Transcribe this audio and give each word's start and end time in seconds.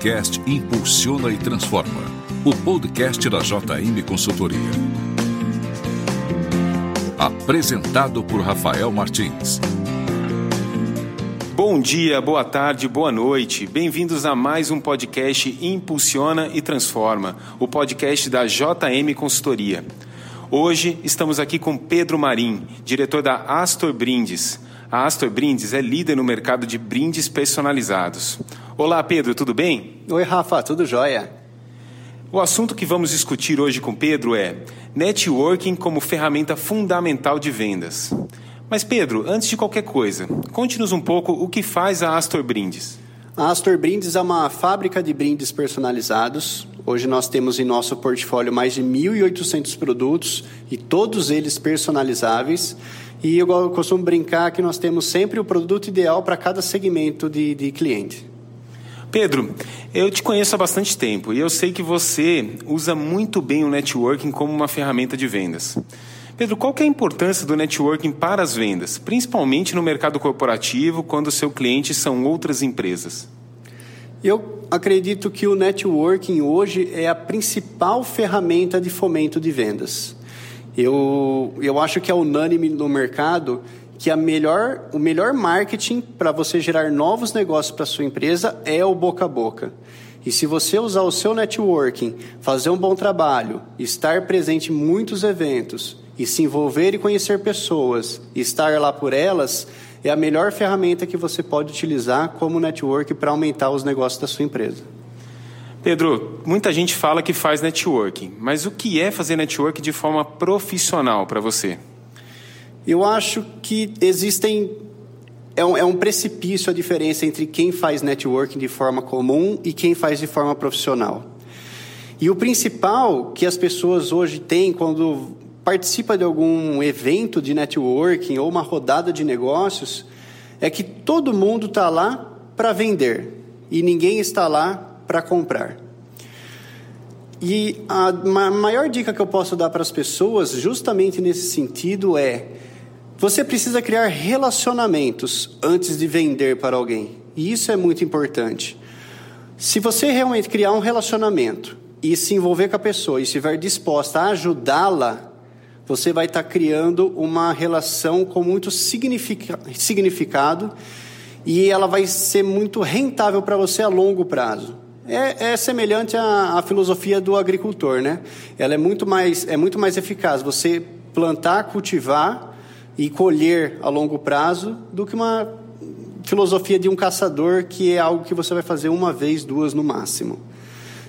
podcast 0.00 0.40
Impulsiona 0.46 1.30
e 1.30 1.36
Transforma, 1.36 2.00
o 2.42 2.56
podcast 2.56 3.28
da 3.28 3.40
JM 3.40 4.02
Consultoria. 4.08 4.58
Apresentado 7.18 8.24
por 8.24 8.40
Rafael 8.40 8.90
Martins. 8.90 9.60
Bom 11.54 11.78
dia, 11.78 12.18
boa 12.18 12.42
tarde, 12.42 12.88
boa 12.88 13.12
noite. 13.12 13.66
Bem-vindos 13.66 14.24
a 14.24 14.34
mais 14.34 14.70
um 14.70 14.80
podcast 14.80 15.58
Impulsiona 15.60 16.48
e 16.48 16.62
Transforma, 16.62 17.36
o 17.58 17.68
podcast 17.68 18.30
da 18.30 18.46
JM 18.46 19.12
Consultoria. 19.14 19.84
Hoje 20.50 20.98
estamos 21.04 21.38
aqui 21.38 21.58
com 21.58 21.76
Pedro 21.76 22.18
Marim, 22.18 22.66
diretor 22.86 23.20
da 23.20 23.34
Astor 23.42 23.92
Brindes. 23.92 24.58
A 24.90 25.04
Astor 25.04 25.28
Brindes 25.28 25.74
é 25.74 25.82
líder 25.82 26.16
no 26.16 26.24
mercado 26.24 26.66
de 26.66 26.78
brindes 26.78 27.28
personalizados. 27.28 28.40
Olá, 28.82 29.02
Pedro, 29.02 29.34
tudo 29.34 29.52
bem? 29.52 30.00
Oi, 30.10 30.22
Rafa, 30.22 30.62
tudo 30.62 30.86
jóia? 30.86 31.30
O 32.32 32.40
assunto 32.40 32.74
que 32.74 32.86
vamos 32.86 33.10
discutir 33.10 33.60
hoje 33.60 33.78
com 33.78 33.94
Pedro 33.94 34.34
é 34.34 34.56
networking 34.94 35.74
como 35.74 36.00
ferramenta 36.00 36.56
fundamental 36.56 37.38
de 37.38 37.50
vendas. 37.50 38.10
Mas, 38.70 38.82
Pedro, 38.82 39.26
antes 39.28 39.50
de 39.50 39.56
qualquer 39.58 39.82
coisa, 39.82 40.26
conte-nos 40.50 40.92
um 40.92 41.00
pouco 41.00 41.30
o 41.30 41.46
que 41.46 41.62
faz 41.62 42.02
a 42.02 42.16
Astor 42.16 42.42
Brindes. 42.42 42.98
A 43.36 43.50
Astor 43.50 43.76
Brindes 43.76 44.16
é 44.16 44.20
uma 44.22 44.48
fábrica 44.48 45.02
de 45.02 45.12
brindes 45.12 45.52
personalizados. 45.52 46.66
Hoje 46.86 47.06
nós 47.06 47.28
temos 47.28 47.60
em 47.60 47.66
nosso 47.66 47.94
portfólio 47.96 48.50
mais 48.50 48.72
de 48.72 48.82
1.800 48.82 49.78
produtos 49.78 50.44
e 50.70 50.78
todos 50.78 51.30
eles 51.30 51.58
personalizáveis. 51.58 52.74
E 53.22 53.36
eu 53.36 53.46
costumo 53.72 54.02
brincar 54.02 54.50
que 54.52 54.62
nós 54.62 54.78
temos 54.78 55.04
sempre 55.04 55.38
o 55.38 55.44
produto 55.44 55.88
ideal 55.88 56.22
para 56.22 56.38
cada 56.38 56.62
segmento 56.62 57.28
de, 57.28 57.54
de 57.54 57.72
cliente. 57.72 58.30
Pedro, 59.10 59.52
eu 59.92 60.08
te 60.08 60.22
conheço 60.22 60.54
há 60.54 60.58
bastante 60.58 60.96
tempo 60.96 61.32
e 61.32 61.38
eu 61.40 61.50
sei 61.50 61.72
que 61.72 61.82
você 61.82 62.50
usa 62.64 62.94
muito 62.94 63.42
bem 63.42 63.64
o 63.64 63.68
networking 63.68 64.30
como 64.30 64.52
uma 64.52 64.68
ferramenta 64.68 65.16
de 65.16 65.26
vendas. 65.26 65.76
Pedro, 66.36 66.56
qual 66.56 66.72
é 66.78 66.84
a 66.84 66.86
importância 66.86 67.44
do 67.44 67.56
networking 67.56 68.12
para 68.12 68.40
as 68.40 68.54
vendas, 68.54 68.98
principalmente 68.98 69.74
no 69.74 69.82
mercado 69.82 70.20
corporativo, 70.20 71.02
quando 71.02 71.30
seu 71.30 71.50
cliente 71.50 71.92
são 71.92 72.24
outras 72.24 72.62
empresas? 72.62 73.28
Eu 74.22 74.60
acredito 74.70 75.28
que 75.28 75.46
o 75.46 75.56
networking 75.56 76.40
hoje 76.40 76.88
é 76.94 77.08
a 77.08 77.14
principal 77.14 78.04
ferramenta 78.04 78.80
de 78.80 78.90
fomento 78.90 79.40
de 79.40 79.50
vendas. 79.50 80.14
Eu, 80.76 81.52
eu 81.60 81.80
acho 81.80 82.00
que 82.00 82.12
é 82.12 82.14
unânime 82.14 82.68
no 82.68 82.88
mercado 82.88 83.60
que 84.00 84.10
a 84.10 84.16
melhor, 84.16 84.88
o 84.94 84.98
melhor 84.98 85.34
marketing 85.34 86.00
para 86.00 86.32
você 86.32 86.58
gerar 86.58 86.90
novos 86.90 87.34
negócios 87.34 87.76
para 87.76 87.84
sua 87.84 88.02
empresa 88.02 88.58
é 88.64 88.82
o 88.82 88.94
boca 88.94 89.26
a 89.26 89.28
boca. 89.28 89.74
E 90.24 90.32
se 90.32 90.46
você 90.46 90.78
usar 90.78 91.02
o 91.02 91.12
seu 91.12 91.34
networking, 91.34 92.16
fazer 92.40 92.70
um 92.70 92.78
bom 92.78 92.94
trabalho, 92.94 93.60
estar 93.78 94.26
presente 94.26 94.72
em 94.72 94.74
muitos 94.74 95.22
eventos, 95.22 95.98
e 96.18 96.26
se 96.26 96.42
envolver 96.42 96.94
e 96.94 96.98
conhecer 96.98 97.40
pessoas, 97.40 98.22
estar 98.34 98.80
lá 98.80 98.90
por 98.90 99.12
elas, 99.12 99.66
é 100.02 100.08
a 100.08 100.16
melhor 100.16 100.50
ferramenta 100.50 101.06
que 101.06 101.18
você 101.18 101.42
pode 101.42 101.70
utilizar 101.70 102.30
como 102.30 102.58
network 102.58 103.12
para 103.12 103.30
aumentar 103.30 103.68
os 103.68 103.84
negócios 103.84 104.18
da 104.18 104.26
sua 104.26 104.46
empresa. 104.46 104.82
Pedro, 105.82 106.40
muita 106.46 106.72
gente 106.72 106.94
fala 106.94 107.22
que 107.22 107.34
faz 107.34 107.60
networking, 107.60 108.32
mas 108.38 108.64
o 108.64 108.70
que 108.70 108.98
é 108.98 109.10
fazer 109.10 109.36
networking 109.36 109.82
de 109.82 109.92
forma 109.92 110.24
profissional 110.24 111.26
para 111.26 111.38
você? 111.38 111.78
Eu 112.86 113.04
acho 113.04 113.44
que 113.62 113.92
existem. 114.00 114.70
É 115.56 115.64
um, 115.64 115.76
é 115.76 115.84
um 115.84 115.94
precipício 115.96 116.70
a 116.70 116.74
diferença 116.74 117.26
entre 117.26 117.46
quem 117.46 117.72
faz 117.72 118.02
networking 118.02 118.58
de 118.58 118.68
forma 118.68 119.02
comum 119.02 119.58
e 119.62 119.72
quem 119.72 119.94
faz 119.94 120.18
de 120.18 120.26
forma 120.26 120.54
profissional. 120.54 121.24
E 122.20 122.30
o 122.30 122.36
principal 122.36 123.32
que 123.32 123.44
as 123.44 123.56
pessoas 123.56 124.12
hoje 124.12 124.38
têm 124.38 124.72
quando 124.72 125.36
participa 125.64 126.16
de 126.16 126.24
algum 126.24 126.82
evento 126.82 127.40
de 127.40 127.54
networking 127.54 128.38
ou 128.38 128.48
uma 128.48 128.62
rodada 128.62 129.12
de 129.12 129.24
negócios, 129.24 130.06
é 130.60 130.70
que 130.70 130.82
todo 130.82 131.32
mundo 131.32 131.66
está 131.66 131.88
lá 131.88 132.36
para 132.56 132.72
vender 132.72 133.34
e 133.70 133.82
ninguém 133.82 134.18
está 134.18 134.48
lá 134.48 134.98
para 135.06 135.22
comprar. 135.22 135.89
E 137.40 137.82
a 137.88 138.12
maior 138.12 138.88
dica 138.88 139.12
que 139.12 139.20
eu 139.20 139.26
posso 139.26 139.56
dar 139.56 139.70
para 139.70 139.82
as 139.82 139.90
pessoas, 139.90 140.50
justamente 140.50 141.20
nesse 141.20 141.50
sentido, 141.50 142.18
é: 142.18 142.46
você 143.16 143.42
precisa 143.42 143.80
criar 143.80 144.06
relacionamentos 144.06 145.58
antes 145.62 145.98
de 145.98 146.06
vender 146.06 146.56
para 146.56 146.76
alguém. 146.76 147.18
E 147.34 147.50
isso 147.50 147.72
é 147.72 147.76
muito 147.76 148.04
importante. 148.04 148.78
Se 149.56 149.80
você 149.80 150.10
realmente 150.10 150.48
criar 150.48 150.72
um 150.72 150.80
relacionamento 150.80 151.76
e 152.02 152.16
se 152.16 152.34
envolver 152.34 152.68
com 152.68 152.76
a 152.76 152.78
pessoa 152.78 153.20
e 153.20 153.24
estiver 153.24 153.56
disposta 153.56 154.20
a 154.20 154.30
ajudá-la 154.30 155.30
você 155.90 156.12
vai 156.12 156.26
estar 156.26 156.44
criando 156.44 157.08
uma 157.16 157.52
relação 157.52 158.24
com 158.24 158.44
muito 158.44 158.70
significado 158.70 160.72
e 161.44 161.68
ela 161.68 161.88
vai 161.88 162.06
ser 162.06 162.44
muito 162.44 162.80
rentável 162.80 163.42
para 163.42 163.56
você 163.56 163.82
a 163.82 163.88
longo 163.88 164.24
prazo. 164.24 164.76
É, 165.12 165.52
é 165.52 165.56
semelhante 165.56 166.16
à, 166.16 166.56
à, 166.56 166.62
filosofia 166.62 167.20
do 167.20 167.36
agricultor, 167.36 168.00
né? 168.00 168.20
Ela 168.56 168.74
é 168.74 168.78
muito 168.78 169.04
mais 169.04 169.44
é 169.48 169.56
muito 169.56 169.76
mais 169.76 169.96
eficaz 169.96 170.40
você 170.40 170.80
plantar, 171.12 171.64
cultivar 171.64 172.56
e 172.96 173.10
colher 173.10 173.76
a 173.82 173.88
longo 173.88 174.20
prazo 174.20 174.78
do 174.92 175.04
que 175.04 175.16
uma 175.16 175.52
filosofia 176.22 176.78
de 176.78 176.88
um 176.88 176.94
caçador 176.94 177.64
que 177.64 177.92
é 177.92 177.98
algo 177.98 178.22
que 178.22 178.34
você 178.34 178.54
vai 178.54 178.62
fazer 178.62 178.88
uma 178.88 179.12
vez, 179.12 179.44
duas 179.44 179.74
no 179.74 179.82
máximo. 179.82 180.38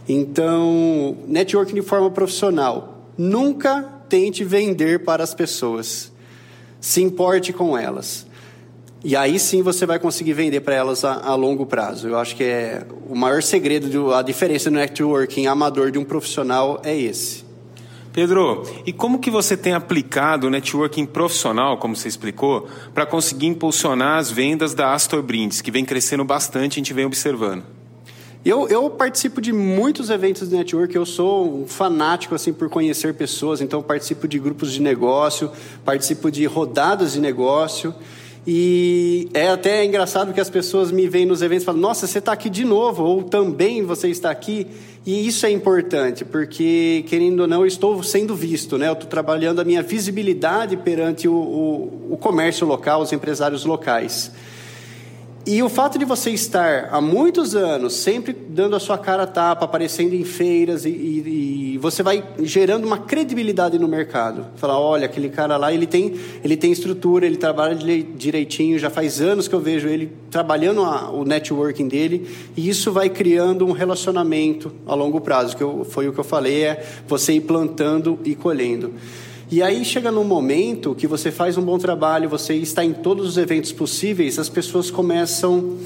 Então, 0.10 1.18
networking 1.28 1.76
de 1.76 1.84
forma 1.84 2.10
profissional 2.10 3.06
nunca 3.16 3.84
tente 4.10 4.44
vender 4.44 5.04
para 5.04 5.24
as 5.24 5.36
pessoas. 5.36 6.12
Se 6.80 7.04
importe 7.04 7.54
com 7.54 7.78
elas. 7.78 8.26
E 9.04 9.16
aí 9.16 9.40
sim 9.40 9.64
você 9.64 9.86
vai 9.86 9.98
conseguir 9.98 10.34
vender 10.34 10.62
para 10.62 10.76
elas 10.76 11.04
a, 11.04 11.14
a, 11.14 11.34
longo 11.34 11.66
prazo. 11.66 12.08
Eu 12.08 12.20
acho 12.20 12.36
que 12.36 12.44
é 12.44 12.86
o 13.10 13.16
maior 13.16 13.42
segredo, 13.42 13.90
de, 13.90 13.98
a 14.14 14.22
diferença 14.22 14.70
do 14.70 14.76
networking 14.76 15.48
amador 15.48 15.90
de 15.90 15.98
um 15.98 16.04
profissional 16.04 16.80
é 16.84 16.96
esse. 16.96 17.44
Pedro, 18.14 18.64
e 18.86 18.92
como 18.94 19.20
que 19.20 19.32
você 19.32 19.58
tem 19.58 19.74
aplicado 19.74 20.48
o 20.48 20.50
networking 20.50 21.06
profissional, 21.06 21.78
como 21.78 21.96
você 21.96 22.10
explicou, 22.10 22.68
para 22.94 23.06
conseguir 23.06 23.48
impulsionar 23.48 24.20
as 24.20 24.30
vendas 24.30 24.74
da 24.74 24.94
Astor 24.94 25.24
Brindes, 25.24 25.62
que 25.62 25.72
vem 25.72 25.86
crescendo 25.86 26.24
bastante, 26.24 26.74
a 26.74 26.80
gente 26.80 26.94
vem 26.94 27.06
observando? 27.06 27.64
Eu, 28.44 28.68
eu 28.68 28.90
participo 28.90 29.40
de 29.40 29.54
muitos 29.54 30.10
eventos 30.10 30.50
de 30.50 30.56
network, 30.56 30.96
eu 30.96 31.06
sou 31.06 31.62
um 31.62 31.68
fanático 31.68 32.36
assim 32.36 32.52
por 32.52 32.70
conhecer 32.70 33.14
pessoas, 33.14 33.62
então 33.62 33.82
participo 33.82 34.28
de 34.28 34.38
grupos 34.40 34.74
de 34.74 34.82
negócio, 34.82 35.50
participo 35.86 36.30
de 36.30 36.46
rodadas 36.46 37.14
de 37.14 37.20
negócio. 37.20 37.96
E 38.46 39.30
é 39.34 39.50
até 39.50 39.86
engraçado 39.86 40.34
que 40.34 40.42
as 40.42 40.50
pessoas 40.50 40.92
me 40.92 41.08
veem 41.08 41.26
nos 41.26 41.42
eventos 41.42 41.64
e 41.64 41.66
falam: 41.66 41.82
Nossa, 41.82 42.08
você 42.08 42.18
está 42.18 42.32
aqui 42.32 42.50
de 42.50 42.66
novo, 42.66 43.04
ou 43.04 43.24
também 43.24 43.84
você 43.84 44.10
está 44.10 44.32
aqui. 44.32 44.68
E 45.06 45.28
isso 45.28 45.46
é 45.48 45.52
importante, 45.52 46.24
porque, 46.24 47.04
querendo 47.08 47.42
ou 47.42 47.48
não, 47.48 47.62
eu 47.62 47.66
estou 47.66 48.04
sendo 48.04 48.36
visto, 48.36 48.78
né? 48.78 48.88
eu 48.88 48.94
estou 48.94 49.10
trabalhando 49.10 49.60
a 49.60 49.64
minha 49.64 49.82
visibilidade 49.82 50.78
perante 50.78 51.28
o, 51.28 51.34
o, 51.34 52.14
o 52.14 52.18
comércio 52.18 52.68
local, 52.68 53.02
os 53.02 53.12
empresários 53.12 53.66
locais. 53.66 54.32
E 55.46 55.64
o 55.64 55.70
fato 55.70 55.98
de 55.98 56.06
você 56.06 56.30
estar 56.30 56.90
há 56.92 57.02
muitos 57.02 57.56
anos 57.56 57.94
sempre 57.94 58.32
dando 58.32 58.76
a 58.76 58.80
sua 58.80 58.96
cara 58.96 59.24
a 59.24 59.28
tapa, 59.28 59.66
aparecendo 59.66 60.14
em 60.14 60.24
feiras, 60.24 60.86
e, 60.86 60.90
e, 60.90 61.74
e, 61.74 61.78
você 61.80 62.04
vai 62.04 62.24
gerando 62.44 62.86
uma 62.86 63.00
credibilidade 63.00 63.80
no 63.80 63.88
mercado. 63.88 64.46
Falar, 64.56 64.80
olha, 64.80 65.06
aquele 65.08 65.30
cara 65.30 65.58
lá, 65.58 65.74
ele 65.74 65.88
tem, 65.88 66.14
ele 66.44 66.56
tem 66.56 66.72
estrutura, 66.72 67.26
ele 67.26 67.38
trabalha 67.38 67.76
direitinho, 67.76 68.78
já 68.78 68.92
faz 68.92 69.20
anos 69.20 69.48
que 69.48 69.56
eu 69.56 69.60
vejo 69.60 69.88
ele 69.88 70.12
trabalhando 70.30 70.84
a, 70.84 71.10
o 71.10 71.26
networking 71.26 71.88
dele, 71.88 72.30
e 72.56 72.70
isso 72.70 72.92
vai 72.92 73.10
criando 73.10 73.66
um 73.66 73.72
relacionamento 73.72 74.72
a 74.86 74.94
longo 74.94 75.20
prazo, 75.20 75.58
que 75.58 75.64
eu, 75.64 75.84
foi 75.84 76.08
o 76.08 76.14
que 76.14 76.20
eu 76.20 76.24
falei, 76.24 76.66
é 76.66 76.86
você 77.08 77.34
ir 77.34 77.42
plantando 77.42 78.20
e 78.24 78.36
colhendo. 78.36 78.94
E 79.52 79.62
aí 79.62 79.84
chega 79.84 80.10
num 80.10 80.24
momento 80.24 80.96
que 80.96 81.06
você 81.06 81.30
faz 81.30 81.58
um 81.58 81.62
bom 81.62 81.78
trabalho, 81.78 82.30
você 82.30 82.54
está 82.54 82.86
em 82.86 82.94
todos 82.94 83.28
os 83.28 83.38
eventos 83.38 83.74
possíveis, 83.74 84.40
as 84.40 84.48
pessoas 84.48 84.90
começam 84.90 85.78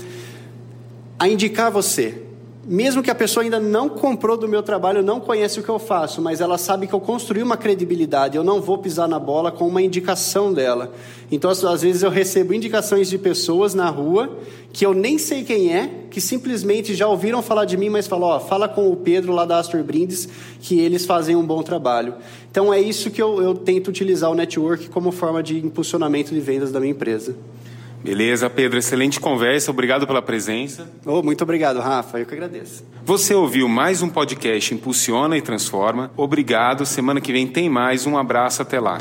a 1.18 1.28
indicar 1.28 1.72
você 1.72 2.25
mesmo 2.68 3.04
que 3.04 3.12
a 3.12 3.16
pessoa 3.16 3.44
ainda 3.44 3.60
não 3.60 3.88
comprou 3.88 4.36
do 4.36 4.48
meu 4.48 4.64
trabalho, 4.64 5.04
não 5.04 5.20
conhece 5.20 5.60
o 5.60 5.64
que 5.64 5.70
eu 5.70 5.78
faço, 5.78 6.20
mas 6.22 6.42
ela 6.42 6.58
sabe 6.58 6.88
que 6.88 6.94
eu 6.94 7.00
construí 7.00 7.44
uma 7.44 7.56
credibilidade, 7.56 8.36
eu 8.36 8.44
não 8.44 8.60
vou 8.60 8.80
pisar 8.80 9.08
na 9.08 9.20
bola 9.20 9.52
com 9.52 9.68
uma 9.68 9.84
indicação 9.84 10.52
dela. 10.52 10.92
Então, 11.32 11.52
às 11.52 11.82
vezes 11.84 12.02
eu 12.02 12.10
recebo 12.10 12.54
indicações 12.54 13.08
de 13.08 13.20
pessoas 13.20 13.76
na 13.76 13.90
rua 13.90 14.38
que 14.74 14.86
eu 14.86 14.94
nem 14.94 15.18
sei 15.18 15.44
quem 15.44 15.74
é, 15.74 16.06
que 16.10 16.20
simplesmente 16.20 16.96
já 16.96 17.08
ouviram 17.08 17.42
falar 17.42 17.66
de 17.66 17.78
mim, 17.78 17.90
mas 17.90 18.08
falam, 18.08 18.30
ó, 18.30 18.40
fala 18.40 18.68
com 18.68 18.92
o 18.92 18.96
Pedro 18.96 19.32
lá 19.32 19.46
da 19.46 19.60
Astor 19.60 19.84
Brindes, 19.84 20.28
que 20.60 20.80
eles 20.80 21.06
fazem 21.06 21.36
um 21.36 21.46
bom 21.46 21.62
trabalho. 21.64 22.16
Então, 22.52 22.74
é 22.74 22.82
isso 22.82 23.12
que 23.12 23.22
eu, 23.22 23.42
eu 23.42 23.54
tento 23.54 23.88
utilizar 23.88 24.30
o 24.30 24.36
network 24.36 24.90
como 24.90 25.12
forma 25.12 25.42
de 25.42 25.58
impulsionamento 25.66 26.34
de 26.34 26.40
vendas 26.42 26.72
da 26.72 26.80
minha 26.80 26.92
empresa. 26.92 27.36
Beleza, 28.06 28.48
Pedro, 28.52 28.78
excelente 28.78 29.20
conversa, 29.20 29.72
obrigado 29.72 30.06
pela 30.06 30.22
presença. 30.22 30.88
Oh, 31.04 31.24
muito 31.24 31.42
obrigado, 31.42 31.80
Rafa, 31.80 32.20
eu 32.20 32.26
que 32.28 32.36
agradeço. 32.36 32.86
Você 33.04 33.34
ouviu 33.34 33.68
mais 33.68 34.04
um 34.04 34.10
podcast 34.10 34.76
Impulsiona 34.76 35.36
e 35.36 35.42
Transforma. 35.42 36.12
Obrigado, 36.16 36.86
semana 36.86 37.20
que 37.20 37.34
vem 37.34 37.48
tem 37.48 37.68
mais, 37.68 38.06
um 38.06 38.16
abraço, 38.16 38.62
até 38.62 38.80
lá. 38.80 39.00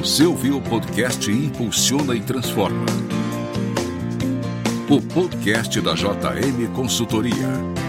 Você 0.00 0.24
ouviu 0.24 0.56
o 0.56 0.60
podcast 0.60 1.30
Impulsiona 1.30 2.16
e 2.16 2.20
Transforma. 2.20 2.84
O 4.90 5.00
podcast 5.00 5.80
da 5.80 5.94
JM 5.94 6.74
Consultoria. 6.74 7.81